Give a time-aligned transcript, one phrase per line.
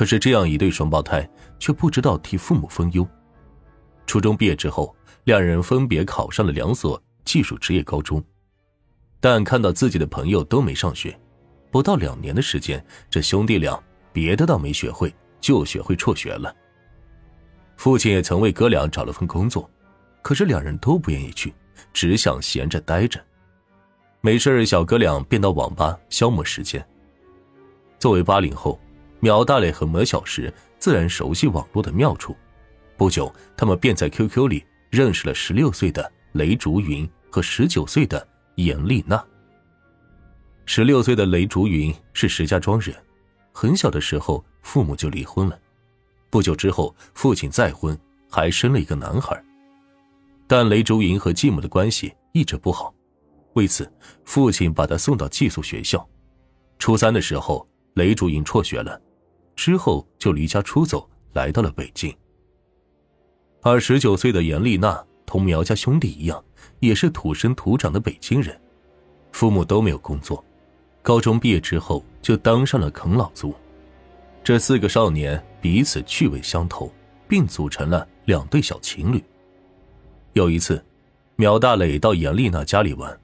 [0.00, 1.28] 可是这样一对双胞胎
[1.58, 3.06] 却不知道替父母分忧。
[4.06, 8.24] 初中毕业之后，两人分别考上了两所技术职业高中，
[9.20, 11.14] 但看到自己的朋友都没上学，
[11.70, 13.78] 不到两年的时间，这兄弟俩
[14.10, 16.50] 别的倒没学会，就学会辍学了。
[17.76, 19.68] 父亲也曾为哥俩找了份工作，
[20.22, 21.52] 可是两人都不愿意去，
[21.92, 23.22] 只想闲着待着。
[24.22, 26.82] 没事，小哥俩便到网吧消磨时间。
[27.98, 28.80] 作为八零后，
[29.20, 32.36] 苗大磊和苗小石自然熟悉网络的妙处。
[32.96, 39.22] 不久，他们便在 QQ 里认识了十六岁的雷竹云和十九岁的严丽娜。
[40.66, 42.94] 十六岁的雷竹云是石家庄人，
[43.52, 45.58] 很小的时候父母就离婚了。
[46.28, 47.98] 不久之后，父亲再婚，
[48.30, 49.42] 还生了一个男孩。
[50.46, 52.94] 但雷竹云和继母的关系一直不好。
[53.54, 53.90] 为此，
[54.24, 56.08] 父亲把他送到寄宿学校。
[56.78, 59.00] 初三的时候，雷竹云辍学了，
[59.60, 62.10] 之后就离家出走，来到了北京。
[63.60, 66.42] 而十九岁的严丽娜同苗家兄弟一样，
[66.78, 68.58] 也是土生土长的北京人，
[69.32, 70.42] 父母都没有工作，
[71.02, 73.54] 高中毕业之后就当上了啃老族。
[74.42, 76.90] 这四个少年彼此趣味相投，
[77.28, 79.22] 并组成了两对小情侣。
[80.32, 80.82] 有一次，
[81.36, 83.14] 苗大磊到严丽娜家里玩。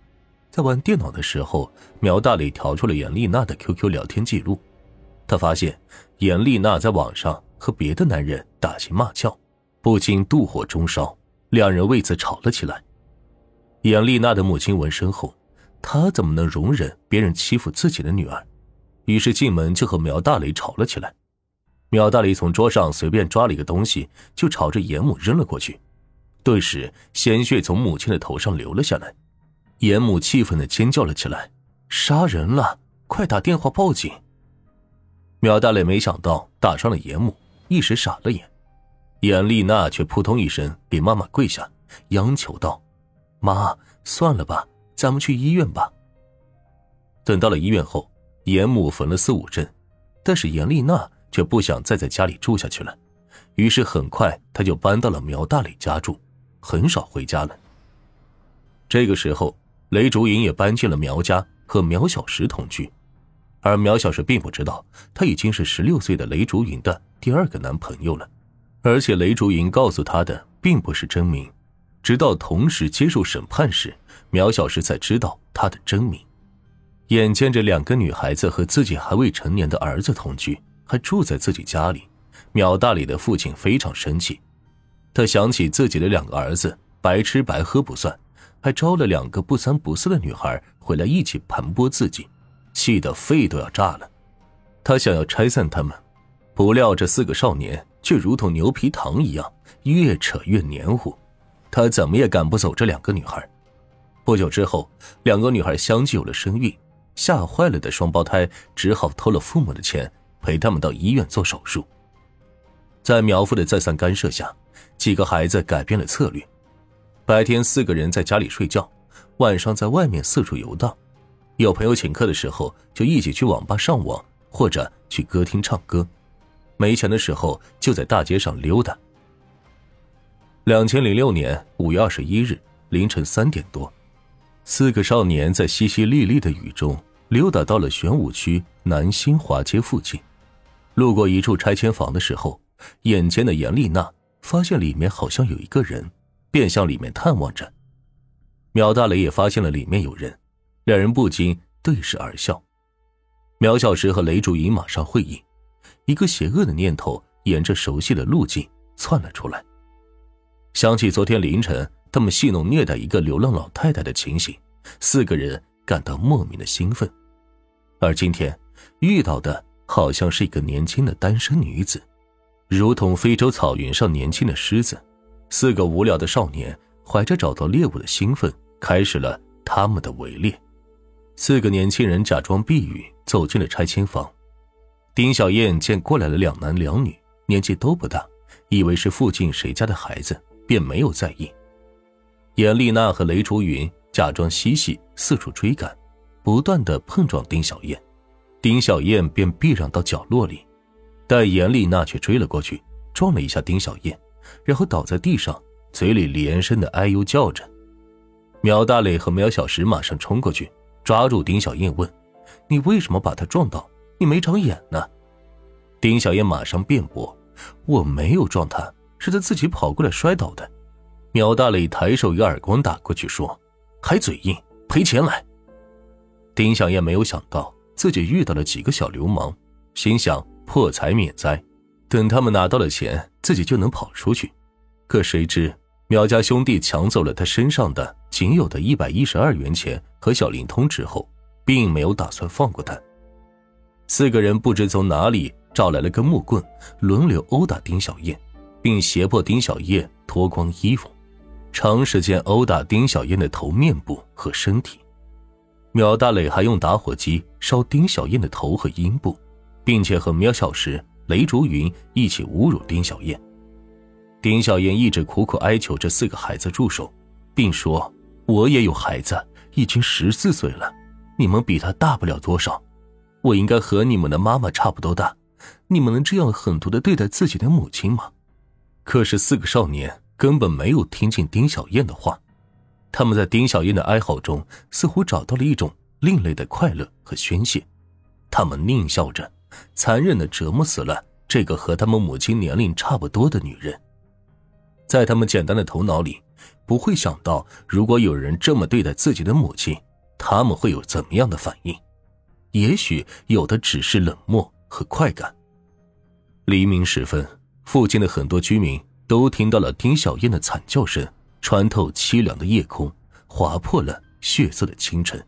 [0.51, 4.61] 在玩电脑的时候，苗大磊调出了严丽娜的 QQ 聊天记录，
[5.27, 5.81] 他发现
[6.19, 9.39] 严丽娜在网上和别的男人打情骂俏，
[9.83, 11.17] 不禁妒火中烧，
[11.51, 12.83] 两人为此吵了起来。
[13.83, 15.35] 严丽娜的母亲闻声后，
[15.83, 18.47] 她怎么能容忍别人欺负自己的女儿？
[19.05, 21.15] 于是进门就和苗大雷吵了起来。
[21.91, 25.79] 苗大雷从桌上随便抓了一个东西，就朝着严母扔了过去，
[26.43, 29.15] 顿时鲜血从母亲的头上流了下来。
[29.79, 31.51] 严母气愤的尖叫了起来
[31.91, 32.81] ：“杀人了！
[33.07, 34.11] 快打电话报警！”
[35.41, 37.37] 苗大磊没想到打伤了严母，
[37.69, 38.49] 一时傻了眼。
[39.21, 41.69] 严丽娜却扑通一声给妈妈跪下，
[42.09, 42.81] 央求道
[43.41, 45.93] ：“妈，算了吧，咱们去医院吧。”
[47.25, 48.11] 等到了医院后，
[48.45, 49.69] 严母缝了四五针，
[50.23, 52.97] 但是严丽娜却不想再在家里住下去了，
[53.55, 56.21] 于是很快她就搬到了苗大磊家住，
[56.61, 57.57] 很少回家了。
[58.89, 59.57] 这个时候。
[59.91, 62.93] 雷竹影也搬进了苗家，和苗小石同居，
[63.67, 68.29] 而苗小石并不知道，他已经是十六岁的雷竹云的第二个男朋友了。
[68.83, 71.51] 而且雷竹云告诉他的并不是真名，
[72.01, 73.93] 直到同时接受审判时，
[74.31, 76.21] 苗小石才知道他的真名。
[77.09, 82.03] 眼见着两个女孩子和自己还未成年的儿子同居，还住在自己家里，
[82.53, 84.41] 苗大礼的父亲非常生气。
[85.13, 88.17] 他想起自己的两个儿子，白吃白喝不算。
[88.61, 92.29] 还招了两个不三不四的女孩回来一起盘剥自己，
[92.77, 94.07] 气得肺都要炸了。
[94.85, 95.97] 他想要拆散他们，
[96.53, 99.51] 不料这四个少年却如同牛皮糖一样，
[99.85, 101.17] 越扯越黏糊。
[101.71, 103.49] 他怎么也赶不走这两个女孩。
[104.25, 104.91] 不久之后，
[105.23, 106.71] 两个女孩相继有了身孕，
[107.15, 111.83] 吓坏了的双胞胎只好偷了父母的钱，陪他们到医院做手术。
[113.03, 114.55] 在苗父的再三干涉下，
[114.99, 116.47] 几个孩子改变了策略。
[117.25, 118.87] 白天四个人在家里睡觉，
[119.39, 120.95] 晚上在外面四处游荡。
[121.57, 126.07] 有朋友请客的时候，就一起去网吧上网，或者去歌厅唱歌。
[126.77, 128.97] 没钱的时候，就在大街上溜达。
[130.65, 132.59] 两千零六年五月二十一日
[132.91, 133.93] 凌晨三点多，
[134.65, 136.97] 四个少年在淅淅沥沥的雨中
[137.29, 140.21] 溜达到了玄武区南新华街附近。
[140.95, 142.61] 路过一处拆迁房的时候，
[143.03, 144.11] 眼尖的严丽娜
[144.43, 146.11] 发现里面好像有一个人。
[146.49, 147.71] 便向里面探望着，
[148.73, 150.39] 苗大雷也发现了里面有人，
[150.87, 152.63] 两人不禁对视而笑。
[153.59, 155.43] 苗小石和雷竹云马上会意，
[156.05, 158.65] 一个邪恶的念头沿着熟悉的路径
[158.97, 159.65] 窜了出来。
[160.75, 164.57] 想起昨天凌晨他们戏弄虐待一个流浪老太太的情形，
[165.01, 167.11] 四个人感到莫名的兴奋。
[167.99, 168.57] 而今天
[169.01, 172.01] 遇到的好像是一个年轻的单身女子，
[172.69, 174.97] 如同非洲草原上年轻的狮子。
[175.51, 180.57] 四个无聊的少年怀着找到猎物的兴奋，开始了他们的围猎。
[181.39, 184.29] 四个年轻人假装避雨，走进了拆迁房。
[185.15, 188.27] 丁小燕见过来了两男两女，年纪都不大，
[188.71, 191.53] 以为是附近谁家的孩子，便没有在意。
[192.55, 195.95] 严丽娜和雷竹云假装嬉戏，四处追赶，
[196.43, 198.03] 不断的碰撞丁小燕，
[198.63, 200.67] 丁小燕便避让到角落里，
[201.27, 204.19] 但严丽娜却追了过去，撞了一下丁小燕。
[204.65, 205.61] 然后倒在地上，
[205.93, 207.69] 嘴里连声的哎呦叫着。
[208.63, 210.71] 苗大磊和苗小石马上冲过去，
[211.07, 212.13] 抓住丁小燕问
[212.69, 213.89] ：“你为什么把他撞倒？
[214.19, 215.09] 你没长眼呢？”
[216.03, 217.35] 丁小燕马上辩驳
[217.87, 220.69] ：“我没有撞他，是他自己跑过来摔倒的。”
[221.31, 223.57] 苗大磊抬手一耳光打过去，说
[224.03, 224.57] ：“还嘴硬，
[224.89, 225.45] 赔钱来！”
[226.57, 229.57] 丁小燕没有想到自己遇到了几个小流氓，
[229.95, 231.63] 心想破财免灾，
[232.09, 234.53] 等他们拿到了钱，自己就能跑出去。
[235.07, 235.73] 可谁知
[236.09, 241.27] 苗家兄弟抢走了他身上的仅有的一百一十二元钱和小灵通之后，
[241.65, 242.95] 并没有打算放过他。
[244.09, 246.63] 四个人不知从哪里找来了根木棍，
[247.01, 248.39] 轮流殴打丁小燕，
[248.83, 251.11] 并胁迫丁小燕脱光衣服。
[251.73, 255.01] 长时间殴打丁小燕的头、面部和身体，
[255.93, 259.35] 苗大磊还用打火机烧丁小燕的头和阴部，
[259.83, 263.41] 并且和苗小石、雷竹云一起侮辱丁小燕。
[264.43, 267.11] 丁小燕一直苦苦哀求这四个孩子住手，
[267.55, 268.13] 并说
[268.47, 270.93] ：“我也有孩子，已经十四岁了，
[271.39, 272.83] 你们比他大不了多少，
[273.43, 275.37] 我应该和你们的妈妈差不多大，
[275.89, 278.31] 你们能这样狠毒的对待自己的母亲吗？”
[279.05, 280.23] 可是四个少年。
[280.39, 282.39] 根本没有听进丁小燕的话，
[283.11, 285.91] 他们在丁小燕的哀嚎中似乎找到了一种
[286.21, 287.83] 另类的快乐和宣泄，
[288.51, 289.51] 他们狞笑着，
[289.95, 293.99] 残忍的折磨死了这个和他们母亲年龄差不多的女人。
[295.09, 296.39] 在他们简单的头脑里，
[296.87, 299.97] 不会想到如果有人这么对待自己的母亲，
[300.39, 301.95] 他们会有怎么样的反应？
[302.73, 305.55] 也许有的只是冷漠和快感。
[306.67, 307.47] 黎明时分，
[307.85, 309.01] 附近的很多居民。
[309.29, 311.27] 都听到了丁小燕的惨叫声，
[311.61, 313.13] 穿透凄凉的夜空，
[313.49, 315.45] 划破了血色的清晨。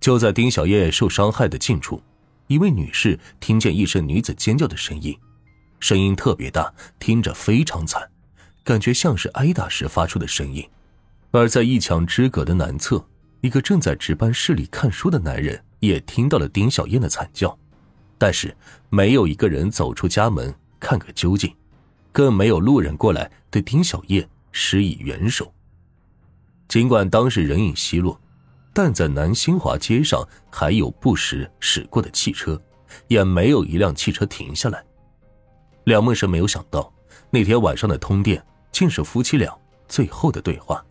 [0.00, 2.02] 就在丁小燕受伤害的近处，
[2.48, 5.16] 一位女士听见一声女子尖叫的声音，
[5.78, 8.09] 声音特别大，听着非常惨，
[8.70, 10.64] 感觉像是挨打时发出的声音。
[11.32, 13.04] 而在一墙之隔的南侧，
[13.40, 17.58] 一个正在值班室里看书的男人也听到了丁小燕的惨叫，
[18.16, 18.56] 但是
[18.88, 21.52] 没有一个人走出家门看个究竟。
[22.12, 25.52] 更没有路人过来对丁小燕施以援手。
[26.68, 28.20] 尽管当时人影稀落，
[28.72, 32.60] 但在南新华街上还有不时驶过的汽车，
[33.08, 34.80] 也没有一辆汽车停下来。
[35.86, 36.92] 梁梦生没有想到，
[37.30, 38.40] 那天晚上的通电
[38.72, 39.56] 竟是夫妻俩
[39.88, 40.84] 最后的对话。